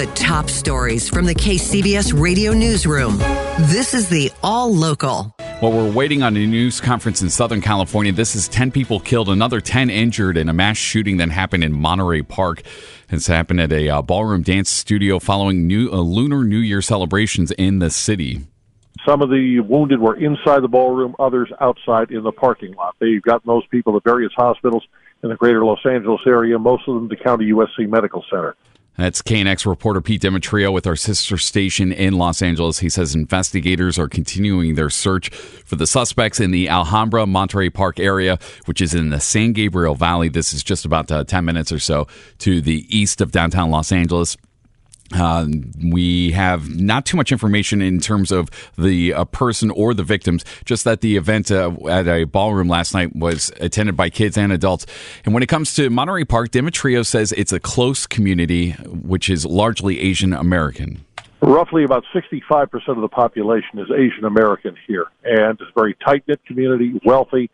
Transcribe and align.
The 0.00 0.06
top 0.14 0.48
stories 0.48 1.10
from 1.10 1.26
the 1.26 1.34
KCBS 1.34 2.18
radio 2.18 2.54
newsroom. 2.54 3.18
This 3.68 3.92
is 3.92 4.08
the 4.08 4.32
All 4.42 4.74
Local. 4.74 5.34
Well, 5.60 5.72
we're 5.72 5.92
waiting 5.92 6.22
on 6.22 6.34
a 6.38 6.46
news 6.46 6.80
conference 6.80 7.20
in 7.20 7.28
Southern 7.28 7.60
California. 7.60 8.10
This 8.10 8.34
is 8.34 8.48
10 8.48 8.70
people 8.70 8.98
killed, 8.98 9.28
another 9.28 9.60
10 9.60 9.90
injured 9.90 10.38
in 10.38 10.48
a 10.48 10.54
mass 10.54 10.78
shooting 10.78 11.18
that 11.18 11.28
happened 11.28 11.64
in 11.64 11.74
Monterey 11.74 12.22
Park. 12.22 12.62
It's 13.10 13.26
happened 13.26 13.60
at 13.60 13.72
a 13.72 13.90
uh, 13.90 14.00
ballroom 14.00 14.40
dance 14.40 14.70
studio 14.70 15.18
following 15.18 15.66
new, 15.66 15.90
uh, 15.90 15.96
Lunar 15.96 16.44
New 16.44 16.60
Year 16.60 16.80
celebrations 16.80 17.50
in 17.50 17.80
the 17.80 17.90
city. 17.90 18.40
Some 19.06 19.20
of 19.20 19.28
the 19.28 19.60
wounded 19.60 20.00
were 20.00 20.16
inside 20.16 20.62
the 20.62 20.68
ballroom, 20.68 21.14
others 21.18 21.50
outside 21.60 22.10
in 22.10 22.22
the 22.22 22.32
parking 22.32 22.72
lot. 22.72 22.96
They've 23.00 23.20
gotten 23.20 23.46
those 23.46 23.66
people 23.66 23.92
to 23.92 24.00
various 24.02 24.32
hospitals 24.34 24.82
in 25.22 25.28
the 25.28 25.36
greater 25.36 25.62
Los 25.62 25.84
Angeles 25.84 26.22
area, 26.26 26.58
most 26.58 26.88
of 26.88 26.94
them 26.94 27.10
to 27.10 27.16
County 27.16 27.52
USC 27.52 27.86
Medical 27.86 28.24
Center. 28.30 28.56
That's 28.96 29.22
KNX 29.22 29.66
reporter 29.66 30.00
Pete 30.00 30.20
Demetriou 30.20 30.72
with 30.72 30.86
our 30.86 30.96
sister 30.96 31.38
station 31.38 31.90
in 31.90 32.14
Los 32.14 32.42
Angeles. 32.42 32.80
He 32.80 32.90
says 32.90 33.14
investigators 33.14 33.98
are 33.98 34.08
continuing 34.08 34.74
their 34.74 34.90
search 34.90 35.30
for 35.30 35.76
the 35.76 35.86
suspects 35.86 36.38
in 36.38 36.50
the 36.50 36.68
Alhambra 36.68 37.26
Monterey 37.26 37.70
Park 37.70 37.98
area, 37.98 38.38
which 38.66 38.80
is 38.80 38.94
in 38.94 39.10
the 39.10 39.20
San 39.20 39.52
Gabriel 39.52 39.94
Valley. 39.94 40.28
This 40.28 40.52
is 40.52 40.62
just 40.62 40.84
about 40.84 41.10
uh, 41.10 41.24
10 41.24 41.44
minutes 41.44 41.72
or 41.72 41.78
so 41.78 42.08
to 42.38 42.60
the 42.60 42.84
east 42.94 43.20
of 43.20 43.32
downtown 43.32 43.70
Los 43.70 43.90
Angeles. 43.90 44.36
Uh, 45.12 45.46
we 45.84 46.30
have 46.32 46.78
not 46.80 47.04
too 47.04 47.16
much 47.16 47.32
information 47.32 47.82
in 47.82 47.98
terms 47.98 48.30
of 48.30 48.48
the 48.78 49.12
uh, 49.12 49.24
person 49.26 49.70
or 49.72 49.92
the 49.92 50.04
victims, 50.04 50.44
just 50.64 50.84
that 50.84 51.00
the 51.00 51.16
event 51.16 51.50
uh, 51.50 51.72
at 51.88 52.06
a 52.06 52.24
ballroom 52.24 52.68
last 52.68 52.94
night 52.94 53.14
was 53.16 53.50
attended 53.60 53.96
by 53.96 54.08
kids 54.08 54.38
and 54.38 54.52
adults. 54.52 54.86
And 55.24 55.34
when 55.34 55.42
it 55.42 55.48
comes 55.48 55.74
to 55.74 55.90
Monterey 55.90 56.24
Park, 56.24 56.50
Demetriou 56.50 57.04
says 57.04 57.32
it's 57.32 57.52
a 57.52 57.60
close 57.60 58.06
community, 58.06 58.72
which 58.72 59.28
is 59.28 59.44
largely 59.44 60.00
Asian 60.00 60.32
American. 60.32 61.04
Roughly 61.42 61.84
about 61.84 62.04
65% 62.14 62.68
of 62.88 63.00
the 63.00 63.08
population 63.08 63.78
is 63.78 63.90
Asian 63.90 64.26
American 64.26 64.76
here, 64.86 65.06
and 65.24 65.58
it's 65.58 65.70
a 65.70 65.80
very 65.80 65.96
tight 66.04 66.22
knit 66.28 66.44
community, 66.44 67.00
wealthy. 67.04 67.50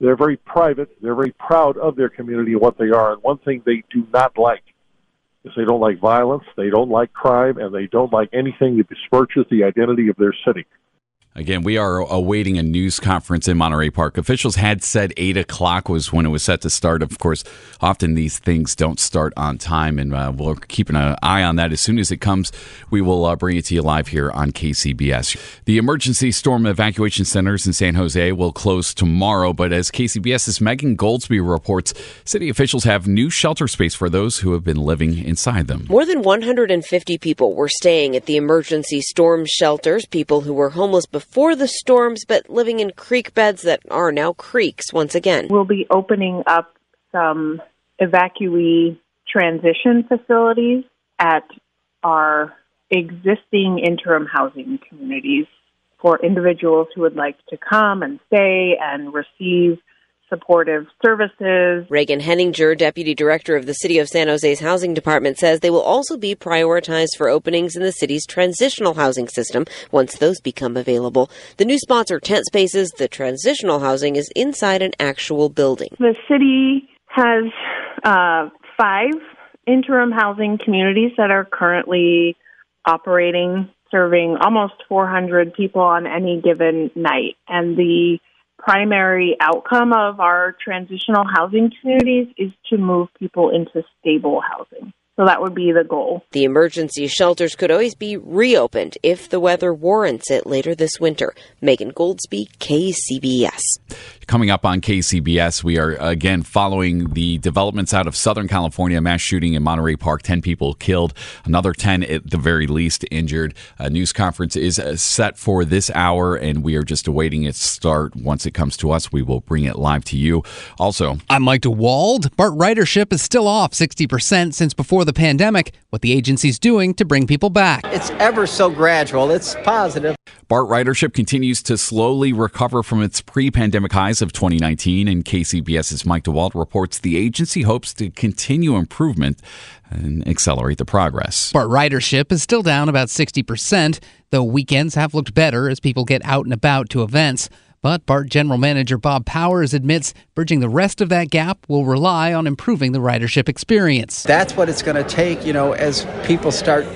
They're 0.00 0.16
very 0.16 0.36
private. 0.36 0.90
They're 1.00 1.14
very 1.14 1.32
proud 1.32 1.78
of 1.78 1.96
their 1.96 2.10
community 2.10 2.52
and 2.52 2.60
what 2.60 2.76
they 2.76 2.90
are. 2.90 3.14
And 3.14 3.22
one 3.22 3.38
thing 3.38 3.62
they 3.64 3.84
do 3.90 4.06
not 4.12 4.36
like 4.36 4.62
is 5.44 5.52
they 5.56 5.64
don't 5.64 5.80
like 5.80 5.98
violence, 5.98 6.44
they 6.56 6.70
don't 6.70 6.90
like 6.90 7.12
crime, 7.12 7.58
and 7.58 7.74
they 7.74 7.86
don't 7.86 8.12
like 8.12 8.28
anything 8.32 8.76
that 8.78 8.88
besmirches 8.88 9.48
the 9.48 9.64
identity 9.64 10.08
of 10.08 10.16
their 10.16 10.34
city. 10.46 10.66
Again, 11.34 11.62
we 11.62 11.78
are 11.78 12.00
awaiting 12.00 12.58
a 12.58 12.62
news 12.62 13.00
conference 13.00 13.48
in 13.48 13.56
Monterey 13.56 13.88
Park. 13.88 14.18
Officials 14.18 14.56
had 14.56 14.84
said 14.84 15.14
8 15.16 15.38
o'clock 15.38 15.88
was 15.88 16.12
when 16.12 16.26
it 16.26 16.28
was 16.28 16.42
set 16.42 16.60
to 16.60 16.68
start. 16.68 17.02
Of 17.02 17.18
course, 17.18 17.42
often 17.80 18.12
these 18.12 18.38
things 18.38 18.76
don't 18.76 19.00
start 19.00 19.32
on 19.34 19.56
time, 19.56 19.98
and 19.98 20.14
uh, 20.14 20.30
we're 20.36 20.56
keeping 20.56 20.94
an 20.94 21.16
eye 21.22 21.42
on 21.42 21.56
that. 21.56 21.72
As 21.72 21.80
soon 21.80 21.98
as 21.98 22.10
it 22.10 22.18
comes, 22.18 22.52
we 22.90 23.00
will 23.00 23.24
uh, 23.24 23.34
bring 23.34 23.56
it 23.56 23.64
to 23.66 23.74
you 23.74 23.80
live 23.80 24.08
here 24.08 24.30
on 24.32 24.52
KCBS. 24.52 25.62
The 25.64 25.78
emergency 25.78 26.32
storm 26.32 26.66
evacuation 26.66 27.24
centers 27.24 27.66
in 27.66 27.72
San 27.72 27.94
Jose 27.94 28.32
will 28.32 28.52
close 28.52 28.92
tomorrow, 28.92 29.54
but 29.54 29.72
as 29.72 29.90
KCBS's 29.90 30.60
Megan 30.60 30.98
Goldsby 30.98 31.40
reports, 31.40 31.94
city 32.26 32.50
officials 32.50 32.84
have 32.84 33.06
new 33.06 33.30
shelter 33.30 33.68
space 33.68 33.94
for 33.94 34.10
those 34.10 34.40
who 34.40 34.52
have 34.52 34.64
been 34.64 34.76
living 34.76 35.16
inside 35.16 35.66
them. 35.66 35.86
More 35.88 36.04
than 36.04 36.20
150 36.20 37.16
people 37.16 37.54
were 37.54 37.70
staying 37.70 38.16
at 38.16 38.26
the 38.26 38.36
emergency 38.36 39.00
storm 39.00 39.46
shelters, 39.46 40.04
people 40.04 40.42
who 40.42 40.52
were 40.52 40.68
homeless 40.68 41.06
before 41.06 41.21
before 41.22 41.54
the 41.54 41.68
storms, 41.68 42.24
but 42.26 42.50
living 42.50 42.80
in 42.80 42.90
creek 42.90 43.32
beds 43.32 43.62
that 43.62 43.80
are 43.90 44.12
now 44.12 44.32
creeks 44.32 44.92
once 44.92 45.14
again. 45.14 45.46
We'll 45.48 45.64
be 45.64 45.86
opening 45.88 46.42
up 46.46 46.74
some 47.12 47.62
evacuee 48.00 48.98
transition 49.28 50.04
facilities 50.08 50.84
at 51.18 51.44
our 52.02 52.52
existing 52.90 53.78
interim 53.78 54.26
housing 54.26 54.78
communities 54.88 55.46
for 56.00 56.18
individuals 56.22 56.88
who 56.94 57.02
would 57.02 57.14
like 57.14 57.36
to 57.46 57.56
come 57.56 58.02
and 58.02 58.18
stay 58.26 58.76
and 58.82 59.14
receive 59.14 59.78
supportive 60.32 60.86
services. 61.04 61.86
Ragan 61.90 62.20
Henninger, 62.20 62.74
Deputy 62.74 63.14
Director 63.14 63.54
of 63.56 63.66
the 63.66 63.74
City 63.74 63.98
of 63.98 64.08
San 64.08 64.28
Jose's 64.28 64.60
Housing 64.60 64.94
Department, 64.94 65.36
says 65.38 65.60
they 65.60 65.70
will 65.70 65.82
also 65.82 66.16
be 66.16 66.34
prioritized 66.34 67.16
for 67.18 67.28
openings 67.28 67.76
in 67.76 67.82
the 67.82 67.92
city's 67.92 68.24
transitional 68.26 68.94
housing 68.94 69.28
system 69.28 69.66
once 69.90 70.16
those 70.16 70.40
become 70.40 70.76
available. 70.76 71.30
The 71.58 71.64
new 71.66 71.78
spots 71.78 72.10
are 72.10 72.20
tent 72.20 72.46
spaces. 72.46 72.90
The 72.96 73.08
transitional 73.08 73.80
housing 73.80 74.16
is 74.16 74.30
inside 74.34 74.80
an 74.80 74.92
actual 74.98 75.48
building. 75.48 75.90
The 75.98 76.14
city 76.28 76.88
has 77.08 77.44
uh, 78.04 78.48
five 78.80 79.12
interim 79.66 80.10
housing 80.10 80.58
communities 80.64 81.12
that 81.18 81.30
are 81.30 81.44
currently 81.44 82.36
operating, 82.86 83.68
serving 83.90 84.36
almost 84.40 84.74
400 84.88 85.52
people 85.54 85.82
on 85.82 86.06
any 86.06 86.40
given 86.40 86.90
night. 86.94 87.36
And 87.48 87.76
the 87.76 88.18
primary 88.62 89.36
outcome 89.40 89.92
of 89.92 90.20
our 90.20 90.56
transitional 90.62 91.24
housing 91.24 91.70
communities 91.80 92.28
is 92.38 92.52
to 92.70 92.78
move 92.78 93.08
people 93.18 93.50
into 93.50 93.82
stable 94.00 94.40
housing. 94.40 94.92
So 95.22 95.26
that 95.26 95.40
would 95.40 95.54
be 95.54 95.70
the 95.70 95.84
goal. 95.84 96.24
The 96.32 96.42
emergency 96.42 97.06
shelters 97.06 97.54
could 97.54 97.70
always 97.70 97.94
be 97.94 98.16
reopened 98.16 98.98
if 99.04 99.28
the 99.28 99.38
weather 99.38 99.72
warrants 99.72 100.32
it 100.32 100.48
later 100.48 100.74
this 100.74 100.98
winter. 100.98 101.32
Megan 101.60 101.92
Goldsby, 101.92 102.48
KCBS. 102.58 103.62
Coming 104.26 104.50
up 104.50 104.64
on 104.64 104.80
KCBS, 104.80 105.62
we 105.62 105.78
are 105.78 105.92
again 106.00 106.42
following 106.42 107.12
the 107.12 107.38
developments 107.38 107.92
out 107.92 108.06
of 108.06 108.16
Southern 108.16 108.48
California 108.48 109.00
mass 109.00 109.20
shooting 109.20 109.54
in 109.54 109.62
Monterey 109.62 109.96
Park. 109.96 110.22
10 110.22 110.42
people 110.42 110.74
killed, 110.74 111.12
another 111.44 111.72
10 111.72 112.02
at 112.04 112.30
the 112.30 112.36
very 112.36 112.66
least 112.66 113.04
injured. 113.10 113.54
A 113.78 113.90
news 113.90 114.12
conference 114.12 114.56
is 114.56 114.78
uh, 114.78 114.96
set 114.96 115.38
for 115.38 115.64
this 115.64 115.90
hour, 115.94 116.34
and 116.34 116.64
we 116.64 116.76
are 116.76 116.82
just 116.82 117.06
awaiting 117.06 117.44
its 117.44 117.62
start. 117.62 118.16
Once 118.16 118.46
it 118.46 118.52
comes 118.52 118.76
to 118.78 118.90
us, 118.90 119.12
we 119.12 119.22
will 119.22 119.40
bring 119.40 119.64
it 119.64 119.76
live 119.76 120.04
to 120.06 120.16
you. 120.16 120.42
Also, 120.78 121.18
I'm 121.28 121.42
Mike 121.42 121.62
DeWald. 121.62 122.34
BART 122.36 122.54
ridership 122.54 123.12
is 123.12 123.22
still 123.22 123.46
off 123.46 123.72
60% 123.72 124.54
since 124.54 124.72
before 124.72 125.04
the 125.04 125.11
pandemic. 125.12 125.74
What 125.90 126.02
the 126.02 126.12
agency's 126.12 126.58
doing 126.58 126.94
to 126.94 127.04
bring 127.04 127.26
people 127.26 127.50
back. 127.50 127.82
It's 127.86 128.10
ever 128.12 128.46
so 128.46 128.70
gradual, 128.70 129.30
it's 129.30 129.54
positive. 129.62 130.16
BART 130.48 130.68
ridership 130.68 131.14
continues 131.14 131.62
to 131.62 131.78
slowly 131.78 132.32
recover 132.32 132.82
from 132.82 133.02
its 133.02 133.20
pre 133.20 133.50
pandemic 133.50 133.92
highs 133.92 134.20
of 134.20 134.32
2019, 134.32 135.08
and 135.08 135.24
KCBS's 135.24 136.04
Mike 136.04 136.24
DeWald 136.24 136.54
reports 136.54 136.98
the 136.98 137.16
agency 137.16 137.62
hopes 137.62 137.94
to 137.94 138.10
continue 138.10 138.76
improvement 138.76 139.40
and 139.90 140.26
accelerate 140.26 140.78
the 140.78 140.84
progress. 140.84 141.52
BART 141.52 141.68
ridership 141.68 142.32
is 142.32 142.42
still 142.42 142.62
down 142.62 142.88
about 142.88 143.08
60%, 143.08 144.00
though 144.30 144.44
weekends 144.44 144.94
have 144.94 145.14
looked 145.14 145.34
better 145.34 145.68
as 145.68 145.80
people 145.80 146.04
get 146.04 146.24
out 146.24 146.44
and 146.44 146.52
about 146.52 146.88
to 146.90 147.02
events. 147.02 147.48
But 147.82 148.06
BART 148.06 148.28
General 148.28 148.58
Manager 148.58 148.96
Bob 148.96 149.26
Powers 149.26 149.74
admits 149.74 150.14
bridging 150.36 150.60
the 150.60 150.68
rest 150.68 151.00
of 151.00 151.08
that 151.08 151.30
gap 151.30 151.66
will 151.66 151.84
rely 151.84 152.32
on 152.32 152.46
improving 152.46 152.92
the 152.92 153.00
ridership 153.00 153.48
experience. 153.48 154.22
That's 154.22 154.56
what 154.56 154.68
it's 154.68 154.82
going 154.82 154.94
to 154.94 155.02
take, 155.02 155.44
you 155.44 155.52
know, 155.52 155.72
as 155.72 156.06
people 156.24 156.52
start 156.52 156.86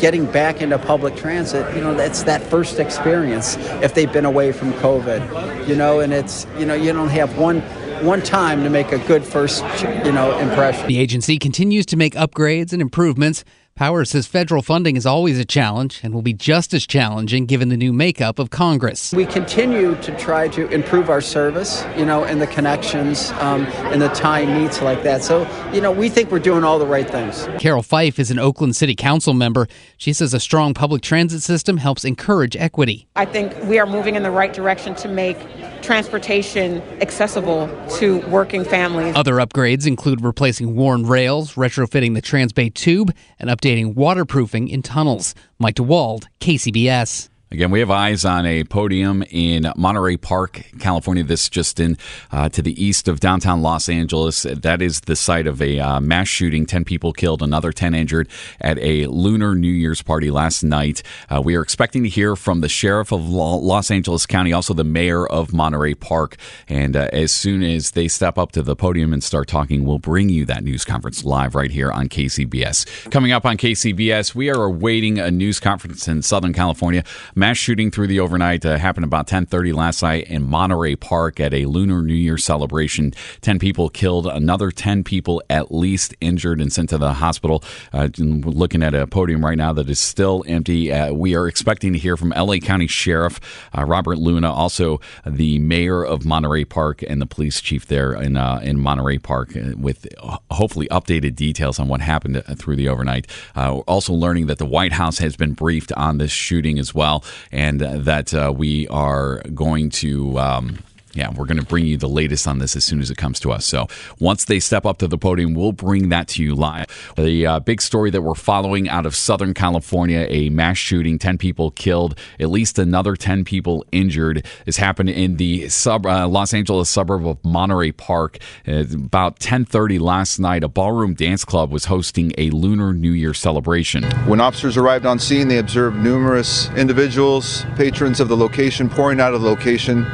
getting 0.00 0.26
back 0.26 0.60
into 0.60 0.78
public 0.78 1.16
transit. 1.16 1.74
You 1.74 1.80
know, 1.80 1.94
that's 1.94 2.24
that 2.24 2.42
first 2.42 2.78
experience 2.78 3.56
if 3.82 3.94
they've 3.94 4.12
been 4.12 4.26
away 4.26 4.52
from 4.52 4.74
COVID, 4.74 5.66
you 5.66 5.76
know, 5.76 6.00
and 6.00 6.12
it's, 6.12 6.46
you 6.58 6.66
know, 6.66 6.74
you 6.74 6.92
don't 6.92 7.08
have 7.08 7.38
one 7.38 7.62
one 8.04 8.20
time 8.20 8.64
to 8.64 8.68
make 8.68 8.92
a 8.92 8.98
good 9.06 9.24
first, 9.24 9.64
you 10.04 10.12
know, 10.12 10.36
impression. 10.38 10.86
The 10.86 10.98
agency 10.98 11.38
continues 11.38 11.86
to 11.86 11.96
make 11.96 12.12
upgrades 12.14 12.74
and 12.74 12.82
improvements 12.82 13.44
Powers 13.76 14.10
says 14.10 14.28
federal 14.28 14.62
funding 14.62 14.94
is 14.94 15.04
always 15.04 15.36
a 15.36 15.44
challenge 15.44 15.98
and 16.04 16.14
will 16.14 16.22
be 16.22 16.32
just 16.32 16.72
as 16.74 16.86
challenging 16.86 17.44
given 17.44 17.70
the 17.70 17.76
new 17.76 17.92
makeup 17.92 18.38
of 18.38 18.48
Congress. 18.48 19.12
We 19.12 19.26
continue 19.26 19.96
to 19.96 20.16
try 20.16 20.46
to 20.50 20.68
improve 20.68 21.10
our 21.10 21.20
service, 21.20 21.84
you 21.96 22.06
know, 22.06 22.22
and 22.22 22.40
the 22.40 22.46
connections 22.46 23.32
um, 23.40 23.64
and 23.90 24.00
the 24.00 24.10
time 24.10 24.62
needs 24.62 24.80
like 24.80 25.02
that. 25.02 25.24
So, 25.24 25.44
you 25.72 25.80
know, 25.80 25.90
we 25.90 26.08
think 26.08 26.30
we're 26.30 26.38
doing 26.38 26.62
all 26.62 26.78
the 26.78 26.86
right 26.86 27.10
things. 27.10 27.48
Carroll 27.58 27.82
Fife 27.82 28.20
is 28.20 28.30
an 28.30 28.38
Oakland 28.38 28.76
City 28.76 28.94
Council 28.94 29.34
member. 29.34 29.66
She 29.96 30.12
says 30.12 30.32
a 30.32 30.38
strong 30.38 30.72
public 30.72 31.02
transit 31.02 31.42
system 31.42 31.78
helps 31.78 32.04
encourage 32.04 32.54
equity. 32.54 33.08
I 33.16 33.24
think 33.24 33.60
we 33.64 33.80
are 33.80 33.86
moving 33.86 34.14
in 34.14 34.22
the 34.22 34.30
right 34.30 34.52
direction 34.52 34.94
to 34.94 35.08
make 35.08 35.36
transportation 35.82 36.80
accessible 37.00 37.68
to 37.96 38.20
working 38.28 38.64
families. 38.64 39.16
Other 39.16 39.34
upgrades 39.34 39.84
include 39.84 40.22
replacing 40.22 40.76
worn 40.76 41.04
rails, 41.06 41.54
retrofitting 41.54 42.14
the 42.14 42.22
Transbay 42.22 42.72
tube, 42.72 43.12
and 43.40 43.50
updating 43.50 43.63
updating 43.64 43.94
waterproofing 43.94 44.68
in 44.68 44.82
tunnels. 44.82 45.34
Mike 45.58 45.76
DeWald, 45.76 46.26
KCBS. 46.40 47.28
Again, 47.50 47.70
we 47.70 47.78
have 47.78 47.90
eyes 47.90 48.24
on 48.24 48.46
a 48.46 48.64
podium 48.64 49.22
in 49.30 49.70
Monterey 49.76 50.16
Park, 50.16 50.64
California. 50.80 51.22
This 51.22 51.48
just 51.48 51.78
in 51.78 51.96
uh, 52.32 52.48
to 52.48 52.62
the 52.62 52.82
east 52.82 53.06
of 53.06 53.20
downtown 53.20 53.62
Los 53.62 53.88
Angeles. 53.88 54.42
That 54.42 54.82
is 54.82 55.02
the 55.02 55.14
site 55.14 55.46
of 55.46 55.62
a 55.62 55.78
uh, 55.78 56.00
mass 56.00 56.26
shooting. 56.26 56.66
Ten 56.66 56.84
people 56.84 57.12
killed, 57.12 57.42
another 57.42 57.70
ten 57.70 57.94
injured 57.94 58.28
at 58.60 58.78
a 58.78 59.06
Lunar 59.06 59.54
New 59.54 59.70
Year's 59.70 60.02
party 60.02 60.32
last 60.32 60.64
night. 60.64 61.04
Uh, 61.28 61.40
we 61.42 61.54
are 61.54 61.62
expecting 61.62 62.02
to 62.02 62.08
hear 62.08 62.34
from 62.34 62.60
the 62.60 62.68
sheriff 62.68 63.12
of 63.12 63.28
Los 63.28 63.88
Angeles 63.88 64.26
County, 64.26 64.52
also 64.52 64.74
the 64.74 64.82
mayor 64.82 65.24
of 65.24 65.52
Monterey 65.52 65.94
Park. 65.94 66.36
And 66.66 66.96
uh, 66.96 67.08
as 67.12 67.30
soon 67.30 67.62
as 67.62 67.92
they 67.92 68.08
step 68.08 68.36
up 68.36 68.50
to 68.52 68.62
the 68.62 68.74
podium 68.74 69.12
and 69.12 69.22
start 69.22 69.46
talking, 69.46 69.84
we'll 69.84 70.00
bring 70.00 70.28
you 70.28 70.44
that 70.46 70.64
news 70.64 70.84
conference 70.84 71.24
live 71.24 71.54
right 71.54 71.70
here 71.70 71.92
on 71.92 72.08
KCBS. 72.08 73.12
Coming 73.12 73.30
up 73.30 73.44
on 73.44 73.58
KCBS, 73.58 74.34
we 74.34 74.50
are 74.50 74.64
awaiting 74.64 75.20
a 75.20 75.30
news 75.30 75.60
conference 75.60 76.08
in 76.08 76.22
Southern 76.22 76.52
California 76.52 77.04
mass 77.44 77.58
shooting 77.58 77.90
through 77.90 78.06
the 78.06 78.20
overnight 78.20 78.64
uh, 78.64 78.78
happened 78.78 79.04
about 79.04 79.26
10:30 79.26 79.74
last 79.74 80.02
night 80.02 80.26
in 80.28 80.42
Monterey 80.42 80.96
Park 80.96 81.40
at 81.40 81.52
a 81.52 81.66
Lunar 81.66 82.00
New 82.00 82.14
Year 82.14 82.38
celebration. 82.38 83.12
Ten 83.42 83.58
people 83.58 83.90
killed, 83.90 84.26
another 84.26 84.70
ten 84.70 85.04
people 85.04 85.42
at 85.50 85.70
least 85.70 86.14
injured 86.22 86.58
and 86.58 86.72
sent 86.72 86.88
to 86.88 86.96
the 86.96 87.12
hospital. 87.12 87.62
Uh, 87.92 88.08
looking 88.16 88.82
at 88.82 88.94
a 88.94 89.06
podium 89.06 89.44
right 89.44 89.58
now 89.58 89.74
that 89.74 89.90
is 89.90 90.00
still 90.00 90.42
empty. 90.46 90.90
Uh, 90.90 91.12
we 91.12 91.36
are 91.36 91.46
expecting 91.46 91.92
to 91.92 91.98
hear 91.98 92.16
from 92.16 92.30
LA 92.30 92.56
County 92.56 92.86
Sheriff 92.86 93.38
uh, 93.76 93.84
Robert 93.84 94.16
Luna, 94.16 94.50
also 94.50 94.98
the 95.26 95.58
mayor 95.58 96.02
of 96.02 96.24
Monterey 96.24 96.64
Park 96.64 97.02
and 97.06 97.20
the 97.20 97.26
police 97.26 97.60
chief 97.60 97.86
there 97.88 98.14
in 98.14 98.38
uh, 98.38 98.60
in 98.62 98.80
Monterey 98.80 99.18
Park, 99.18 99.54
uh, 99.54 99.76
with 99.76 100.06
hopefully 100.50 100.88
updated 100.90 101.34
details 101.34 101.78
on 101.78 101.88
what 101.88 102.00
happened 102.00 102.42
through 102.56 102.76
the 102.76 102.88
overnight. 102.88 103.26
also 103.54 104.14
learning 104.14 104.46
that 104.46 104.56
the 104.56 104.64
White 104.64 104.92
House 104.92 105.18
has 105.18 105.36
been 105.36 105.52
briefed 105.52 105.92
on 105.92 106.16
this 106.16 106.32
shooting 106.32 106.78
as 106.78 106.94
well 106.94 107.22
and 107.52 107.80
that 107.80 108.34
uh, 108.34 108.52
we 108.56 108.88
are 108.88 109.42
going 109.54 109.90
to. 109.90 110.38
Um, 110.38 110.78
yeah, 111.14 111.30
we're 111.30 111.46
going 111.46 111.60
to 111.60 111.64
bring 111.64 111.86
you 111.86 111.96
the 111.96 112.08
latest 112.08 112.46
on 112.46 112.58
this 112.58 112.76
as 112.76 112.84
soon 112.84 113.00
as 113.00 113.10
it 113.10 113.16
comes 113.16 113.38
to 113.40 113.52
us. 113.52 113.64
So 113.64 113.86
once 114.18 114.44
they 114.44 114.60
step 114.60 114.84
up 114.84 114.98
to 114.98 115.08
the 115.08 115.18
podium, 115.18 115.54
we'll 115.54 115.72
bring 115.72 116.08
that 116.08 116.28
to 116.28 116.42
you 116.42 116.54
live. 116.54 116.86
The 117.16 117.46
uh, 117.46 117.60
big 117.60 117.80
story 117.80 118.10
that 118.10 118.22
we're 118.22 118.34
following 118.34 118.88
out 118.88 119.06
of 119.06 119.14
Southern 119.14 119.54
California 119.54 120.26
a 120.28 120.50
mass 120.50 120.76
shooting, 120.76 121.18
10 121.18 121.38
people 121.38 121.70
killed, 121.70 122.18
at 122.40 122.50
least 122.50 122.78
another 122.78 123.16
10 123.16 123.44
people 123.44 123.84
injured, 123.92 124.44
has 124.66 124.76
happened 124.76 125.10
in 125.10 125.36
the 125.36 125.68
sub, 125.68 126.06
uh, 126.06 126.26
Los 126.26 126.52
Angeles 126.52 126.88
suburb 126.90 127.26
of 127.26 127.44
Monterey 127.44 127.92
Park. 127.92 128.38
Uh, 128.66 128.84
about 128.92 129.38
10.30 129.38 130.00
last 130.00 130.38
night, 130.38 130.64
a 130.64 130.68
ballroom 130.68 131.14
dance 131.14 131.44
club 131.44 131.70
was 131.70 131.86
hosting 131.86 132.32
a 132.38 132.50
Lunar 132.50 132.92
New 132.92 133.12
Year 133.12 133.34
celebration. 133.34 134.04
When 134.26 134.40
officers 134.40 134.76
arrived 134.76 135.06
on 135.06 135.18
scene, 135.18 135.48
they 135.48 135.58
observed 135.58 135.96
numerous 135.96 136.68
individuals, 136.70 137.64
patrons 137.76 138.20
of 138.20 138.28
the 138.28 138.36
location, 138.36 138.88
pouring 138.88 139.20
out 139.20 139.34
of 139.34 139.42
the 139.42 139.48
location 139.48 140.04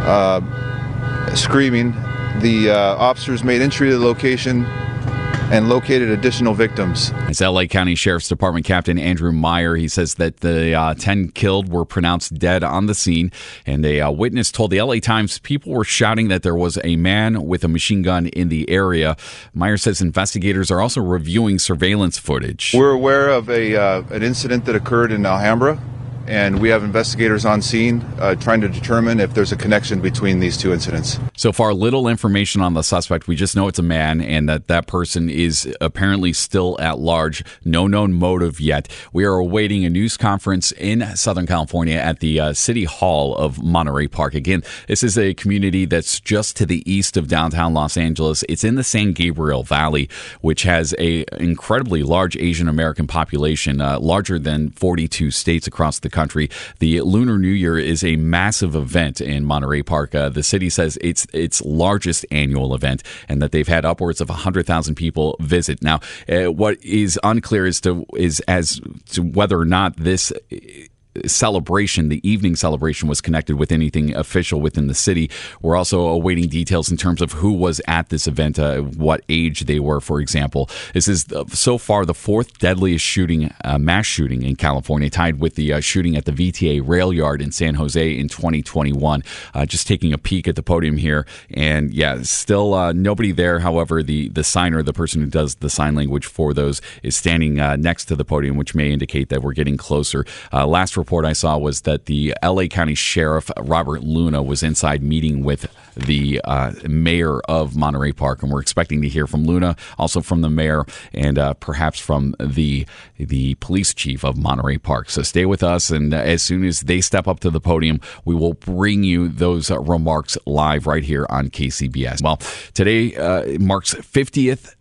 uh, 0.00 1.34
screaming. 1.34 1.92
The 2.40 2.70
uh, 2.70 2.96
officers 2.96 3.42
made 3.42 3.62
entry 3.62 3.90
to 3.90 3.98
the 3.98 4.04
location 4.04 4.64
and 5.50 5.68
located 5.68 6.10
additional 6.10 6.52
victims. 6.52 7.10
It's 7.28 7.40
LA 7.40 7.64
County 7.64 7.94
Sheriff's 7.94 8.28
Department 8.28 8.66
Captain 8.66 8.98
Andrew 8.98 9.32
Meyer. 9.32 9.76
He 9.76 9.88
says 9.88 10.14
that 10.16 10.38
the 10.38 10.74
uh, 10.74 10.94
10 10.94 11.30
killed 11.30 11.70
were 11.70 11.86
pronounced 11.86 12.34
dead 12.34 12.62
on 12.62 12.86
the 12.86 12.94
scene, 12.94 13.32
and 13.64 13.84
a 13.86 14.00
uh, 14.00 14.10
witness 14.10 14.52
told 14.52 14.70
the 14.70 14.82
LA 14.82 14.96
Times 14.96 15.38
people 15.38 15.72
were 15.72 15.84
shouting 15.84 16.28
that 16.28 16.42
there 16.42 16.54
was 16.54 16.78
a 16.84 16.96
man 16.96 17.46
with 17.46 17.64
a 17.64 17.68
machine 17.68 18.02
gun 18.02 18.26
in 18.28 18.50
the 18.50 18.68
area. 18.68 19.16
Meyer 19.54 19.78
says 19.78 20.02
investigators 20.02 20.70
are 20.70 20.80
also 20.80 21.00
reviewing 21.00 21.58
surveillance 21.58 22.18
footage. 22.18 22.74
We're 22.76 22.92
aware 22.92 23.30
of 23.30 23.48
a 23.48 23.74
uh, 23.74 24.02
an 24.10 24.22
incident 24.22 24.66
that 24.66 24.74
occurred 24.74 25.12
in 25.12 25.24
Alhambra 25.24 25.80
and 26.28 26.60
we 26.60 26.68
have 26.68 26.84
investigators 26.84 27.46
on 27.46 27.62
scene 27.62 28.04
uh, 28.20 28.34
trying 28.34 28.60
to 28.60 28.68
determine 28.68 29.18
if 29.18 29.32
there's 29.32 29.50
a 29.50 29.56
connection 29.56 30.00
between 30.00 30.40
these 30.40 30.58
two 30.58 30.72
incidents. 30.72 31.18
So 31.36 31.52
far, 31.52 31.72
little 31.72 32.06
information 32.06 32.60
on 32.60 32.74
the 32.74 32.82
suspect. 32.82 33.26
We 33.26 33.34
just 33.34 33.56
know 33.56 33.66
it's 33.66 33.78
a 33.78 33.82
man 33.82 34.20
and 34.20 34.48
that 34.48 34.66
that 34.68 34.86
person 34.86 35.30
is 35.30 35.74
apparently 35.80 36.34
still 36.34 36.76
at 36.80 36.98
large. 36.98 37.42
No 37.64 37.86
known 37.86 38.12
motive 38.12 38.60
yet. 38.60 38.88
We 39.12 39.24
are 39.24 39.36
awaiting 39.36 39.84
a 39.84 39.90
news 39.90 40.16
conference 40.16 40.70
in 40.72 41.16
Southern 41.16 41.46
California 41.46 41.96
at 41.96 42.20
the 42.20 42.40
uh, 42.40 42.52
City 42.52 42.84
Hall 42.84 43.34
of 43.34 43.62
Monterey 43.62 44.08
Park. 44.08 44.34
Again, 44.34 44.62
this 44.86 45.02
is 45.02 45.16
a 45.16 45.32
community 45.34 45.86
that's 45.86 46.20
just 46.20 46.56
to 46.56 46.66
the 46.66 46.88
east 46.90 47.16
of 47.16 47.28
downtown 47.28 47.72
Los 47.72 47.96
Angeles. 47.96 48.44
It's 48.50 48.64
in 48.64 48.74
the 48.74 48.84
San 48.84 49.12
Gabriel 49.12 49.62
Valley, 49.62 50.10
which 50.42 50.64
has 50.64 50.94
a 50.98 51.24
incredibly 51.38 52.02
large 52.02 52.36
Asian 52.36 52.68
American 52.68 53.06
population, 53.06 53.80
uh, 53.80 53.98
larger 53.98 54.38
than 54.38 54.70
42 54.72 55.30
states 55.30 55.66
across 55.66 56.00
the 56.00 56.10
country 56.10 56.17
country. 56.18 56.50
The 56.80 57.00
Lunar 57.02 57.38
New 57.38 57.56
Year 57.64 57.78
is 57.78 58.02
a 58.02 58.16
massive 58.16 58.74
event 58.74 59.20
in 59.20 59.44
Monterey 59.44 59.82
Park. 59.84 60.14
Uh, 60.14 60.28
the 60.28 60.42
city 60.42 60.68
says 60.68 60.98
it's 61.00 61.26
its 61.32 61.62
largest 61.62 62.26
annual 62.32 62.74
event, 62.74 63.04
and 63.28 63.40
that 63.40 63.52
they've 63.52 63.68
had 63.76 63.84
upwards 63.84 64.20
of 64.20 64.28
hundred 64.28 64.66
thousand 64.66 64.96
people 64.96 65.36
visit. 65.38 65.80
Now, 65.80 66.00
uh, 66.28 66.50
what 66.50 66.82
is 66.82 67.20
unclear 67.22 67.66
is 67.66 67.80
to 67.82 68.04
is 68.16 68.40
as 68.48 68.80
to 69.10 69.22
whether 69.22 69.58
or 69.58 69.64
not 69.64 69.96
this 69.96 70.32
celebration, 71.26 72.08
the 72.08 72.26
evening 72.28 72.56
celebration, 72.56 73.08
was 73.08 73.20
connected 73.20 73.56
with 73.56 73.72
anything 73.72 74.14
official 74.14 74.60
within 74.60 74.86
the 74.86 74.94
city. 74.94 75.30
We're 75.60 75.76
also 75.76 76.06
awaiting 76.06 76.48
details 76.48 76.90
in 76.90 76.96
terms 76.96 77.20
of 77.20 77.32
who 77.32 77.52
was 77.52 77.80
at 77.86 78.08
this 78.08 78.26
event, 78.26 78.58
uh, 78.58 78.80
what 78.80 79.22
age 79.28 79.66
they 79.66 79.80
were, 79.80 80.00
for 80.00 80.20
example. 80.20 80.70
This 80.94 81.08
is 81.08 81.26
so 81.48 81.78
far 81.78 82.04
the 82.04 82.14
fourth 82.14 82.58
deadliest 82.58 83.04
shooting, 83.04 83.52
uh, 83.64 83.78
mass 83.78 84.06
shooting 84.06 84.42
in 84.42 84.56
California, 84.56 85.10
tied 85.10 85.40
with 85.40 85.54
the 85.54 85.72
uh, 85.72 85.80
shooting 85.80 86.16
at 86.16 86.24
the 86.24 86.32
VTA 86.32 86.86
rail 86.86 87.12
yard 87.12 87.42
in 87.42 87.52
San 87.52 87.74
Jose 87.74 88.18
in 88.18 88.28
2021. 88.28 89.22
Uh, 89.54 89.66
just 89.66 89.86
taking 89.86 90.12
a 90.12 90.18
peek 90.18 90.48
at 90.48 90.56
the 90.56 90.62
podium 90.62 90.96
here, 90.96 91.26
and 91.50 91.92
yeah, 91.92 92.22
still 92.22 92.74
uh, 92.74 92.92
nobody 92.92 93.32
there. 93.32 93.60
However, 93.60 94.02
the 94.02 94.28
the 94.28 94.44
signer, 94.44 94.82
the 94.82 94.92
person 94.92 95.20
who 95.20 95.28
does 95.28 95.56
the 95.56 95.70
sign 95.70 95.94
language 95.94 96.26
for 96.26 96.54
those, 96.54 96.80
is 97.02 97.16
standing 97.16 97.60
uh, 97.60 97.76
next 97.76 98.06
to 98.06 98.16
the 98.16 98.24
podium, 98.24 98.56
which 98.56 98.74
may 98.74 98.92
indicate 98.92 99.28
that 99.28 99.42
we're 99.42 99.52
getting 99.52 99.76
closer. 99.76 100.24
last 100.52 100.96
report 100.96 101.07
report 101.08 101.24
I 101.24 101.32
saw 101.32 101.56
was 101.56 101.80
that 101.82 102.04
the 102.04 102.34
LA 102.44 102.66
County 102.66 102.94
Sheriff 102.94 103.50
Robert 103.56 104.02
Luna 104.02 104.42
was 104.42 104.62
inside 104.62 105.02
meeting 105.02 105.42
with 105.42 105.66
the 105.96 106.38
uh, 106.44 106.72
mayor 106.86 107.40
of 107.48 107.74
Monterey 107.74 108.12
Park, 108.12 108.42
and 108.42 108.52
we're 108.52 108.60
expecting 108.60 109.00
to 109.00 109.08
hear 109.08 109.26
from 109.26 109.44
Luna, 109.44 109.74
also 109.96 110.20
from 110.20 110.42
the 110.42 110.50
mayor, 110.50 110.84
and 111.14 111.38
uh, 111.38 111.54
perhaps 111.54 111.98
from 111.98 112.34
the 112.38 112.86
the 113.16 113.54
police 113.54 113.94
chief 113.94 114.22
of 114.22 114.36
Monterey 114.36 114.76
Park. 114.76 115.08
So 115.08 115.22
stay 115.22 115.46
with 115.46 115.62
us, 115.62 115.88
and 115.88 116.12
as 116.12 116.42
soon 116.42 116.62
as 116.66 116.82
they 116.82 117.00
step 117.00 117.26
up 117.26 117.40
to 117.40 117.48
the 117.48 117.60
podium, 117.60 118.02
we 118.26 118.34
will 118.34 118.52
bring 118.52 119.02
you 119.02 119.30
those 119.30 119.70
remarks 119.70 120.36
live 120.44 120.86
right 120.86 121.04
here 121.04 121.26
on 121.30 121.48
KCBS. 121.48 122.22
Well, 122.22 122.36
today 122.74 123.16
uh, 123.16 123.58
marks 123.58 123.94
50th 123.94 124.74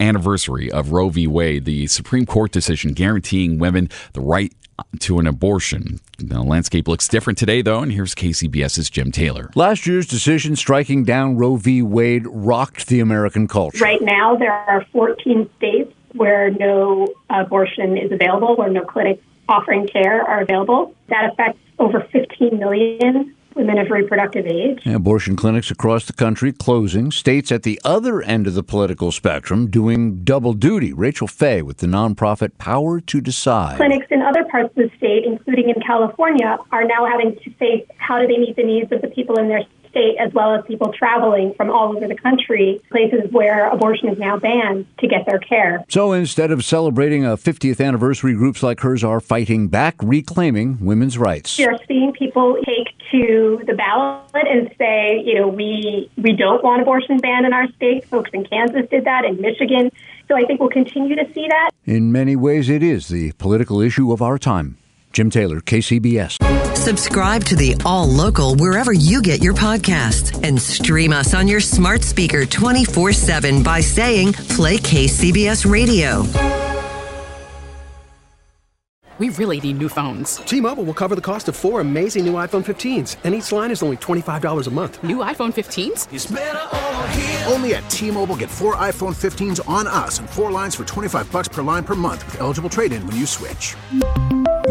anniversary 0.00 0.70
of 0.72 0.92
Roe 0.92 1.10
v. 1.10 1.26
Wade, 1.26 1.66
the 1.66 1.86
Supreme 1.88 2.24
Court 2.24 2.52
decision 2.52 2.94
guaranteeing 2.94 3.58
women 3.58 3.90
the 4.14 4.20
right 4.20 4.52
to 5.00 5.18
an 5.18 5.26
abortion. 5.26 6.00
The 6.18 6.42
landscape 6.42 6.88
looks 6.88 7.08
different 7.08 7.38
today, 7.38 7.62
though, 7.62 7.80
and 7.80 7.92
here's 7.92 8.14
KCBS's 8.14 8.90
Jim 8.90 9.12
Taylor. 9.12 9.50
Last 9.54 9.86
year's 9.86 10.06
decision 10.06 10.56
striking 10.56 11.04
down 11.04 11.36
Roe 11.36 11.56
v. 11.56 11.82
Wade 11.82 12.26
rocked 12.26 12.86
the 12.86 13.00
American 13.00 13.48
culture. 13.48 13.82
Right 13.82 14.02
now, 14.02 14.36
there 14.36 14.52
are 14.52 14.84
14 14.92 15.48
states 15.56 15.92
where 16.12 16.50
no 16.50 17.08
abortion 17.30 17.96
is 17.98 18.12
available, 18.12 18.56
where 18.56 18.70
no 18.70 18.82
clinics 18.84 19.22
offering 19.48 19.86
care 19.86 20.22
are 20.22 20.40
available. 20.40 20.94
That 21.08 21.32
affects 21.32 21.58
over 21.78 22.00
15 22.12 22.58
million 22.58 23.34
women 23.54 23.78
of 23.78 23.90
reproductive 23.90 24.46
age. 24.46 24.84
Abortion 24.86 25.36
clinics 25.36 25.70
across 25.70 26.04
the 26.04 26.12
country 26.12 26.52
closing. 26.52 27.10
States 27.10 27.52
at 27.52 27.62
the 27.62 27.80
other 27.84 28.22
end 28.22 28.46
of 28.46 28.54
the 28.54 28.62
political 28.62 29.12
spectrum 29.12 29.70
doing 29.70 30.24
double 30.24 30.52
duty. 30.52 30.92
Rachel 30.92 31.26
Fey 31.26 31.62
with 31.62 31.78
the 31.78 31.86
nonprofit 31.86 32.58
Power 32.58 33.00
to 33.00 33.20
Decide. 33.20 33.76
Clinics 33.76 34.06
in 34.10 34.22
other 34.22 34.44
parts 34.44 34.70
of 34.70 34.74
the 34.76 34.90
state, 34.96 35.24
including 35.24 35.70
in 35.70 35.80
California, 35.82 36.58
are 36.72 36.84
now 36.84 37.06
having 37.06 37.36
to 37.36 37.50
face 37.54 37.86
how 37.96 38.18
do 38.18 38.26
they 38.26 38.38
meet 38.38 38.56
the 38.56 38.64
needs 38.64 38.90
of 38.92 39.00
the 39.00 39.08
people 39.08 39.38
in 39.38 39.48
their 39.48 39.62
state 39.94 40.16
as 40.18 40.32
well 40.34 40.52
as 40.54 40.64
people 40.66 40.92
traveling 40.92 41.54
from 41.54 41.70
all 41.70 41.96
over 41.96 42.08
the 42.08 42.16
country, 42.16 42.82
places 42.90 43.30
where 43.30 43.70
abortion 43.70 44.08
is 44.08 44.18
now 44.18 44.36
banned 44.36 44.86
to 44.98 45.06
get 45.06 45.24
their 45.26 45.38
care. 45.38 45.84
So 45.88 46.12
instead 46.12 46.50
of 46.50 46.64
celebrating 46.64 47.24
a 47.24 47.36
50th 47.36 47.84
anniversary, 47.84 48.34
groups 48.34 48.62
like 48.62 48.80
hers 48.80 49.04
are 49.04 49.20
fighting 49.20 49.68
back, 49.68 49.94
reclaiming 50.02 50.84
women's 50.84 51.16
rights. 51.16 51.58
You're 51.58 51.78
seeing 51.86 52.12
people 52.12 52.56
take 52.64 52.88
to 53.12 53.62
the 53.66 53.74
ballot 53.74 54.24
and 54.34 54.74
say, 54.76 55.22
you 55.24 55.36
know, 55.36 55.48
we 55.48 56.10
we 56.16 56.32
don't 56.32 56.64
want 56.64 56.82
abortion 56.82 57.18
banned 57.18 57.46
in 57.46 57.52
our 57.52 57.68
state. 57.72 58.04
Folks 58.06 58.30
in 58.32 58.44
Kansas 58.44 58.88
did 58.90 59.04
that, 59.04 59.24
in 59.24 59.40
Michigan. 59.40 59.92
So 60.26 60.34
I 60.34 60.44
think 60.44 60.58
we'll 60.58 60.70
continue 60.70 61.14
to 61.14 61.32
see 61.32 61.46
that. 61.48 61.70
In 61.84 62.10
many 62.10 62.34
ways, 62.34 62.68
it 62.68 62.82
is 62.82 63.08
the 63.08 63.32
political 63.32 63.80
issue 63.80 64.10
of 64.10 64.20
our 64.22 64.38
time. 64.38 64.76
Jim 65.12 65.30
Taylor, 65.30 65.60
KCBS. 65.60 66.43
Subscribe 66.84 67.42
to 67.44 67.56
the 67.56 67.74
All 67.86 68.06
Local 68.06 68.56
wherever 68.56 68.92
you 68.92 69.22
get 69.22 69.42
your 69.42 69.54
podcasts 69.54 70.38
and 70.46 70.60
stream 70.60 71.14
us 71.14 71.32
on 71.32 71.48
your 71.48 71.58
smart 71.58 72.02
speaker 72.02 72.44
24 72.44 73.14
7 73.14 73.62
by 73.62 73.80
saying 73.80 74.34
Play 74.34 74.76
KCBS 74.76 75.64
Radio. 75.64 76.24
We 79.16 79.30
really 79.30 79.60
need 79.62 79.78
new 79.78 79.88
phones. 79.88 80.36
T-Mobile 80.36 80.84
will 80.84 80.92
cover 80.92 81.14
the 81.14 81.22
cost 81.22 81.48
of 81.48 81.56
four 81.56 81.80
amazing 81.80 82.26
new 82.26 82.34
iPhone 82.34 82.62
15s, 82.62 83.16
and 83.24 83.34
each 83.34 83.50
line 83.50 83.70
is 83.70 83.82
only 83.82 83.96
$25 83.96 84.66
a 84.66 84.70
month. 84.70 85.02
New 85.02 85.18
iPhone 85.18 85.54
15s? 85.54 87.50
Only 87.50 87.76
at 87.76 87.88
T-Mobile 87.88 88.36
get 88.36 88.50
four 88.50 88.76
iPhone 88.76 89.14
15s 89.14 89.66
on 89.66 89.86
us 89.86 90.18
and 90.18 90.28
four 90.28 90.50
lines 90.50 90.74
for 90.74 90.84
25 90.84 91.32
bucks 91.32 91.48
per 91.48 91.62
line 91.62 91.84
per 91.84 91.94
month 91.94 92.26
with 92.26 92.42
eligible 92.42 92.68
trade-in 92.68 93.06
when 93.06 93.16
you 93.16 93.24
switch. 93.24 93.74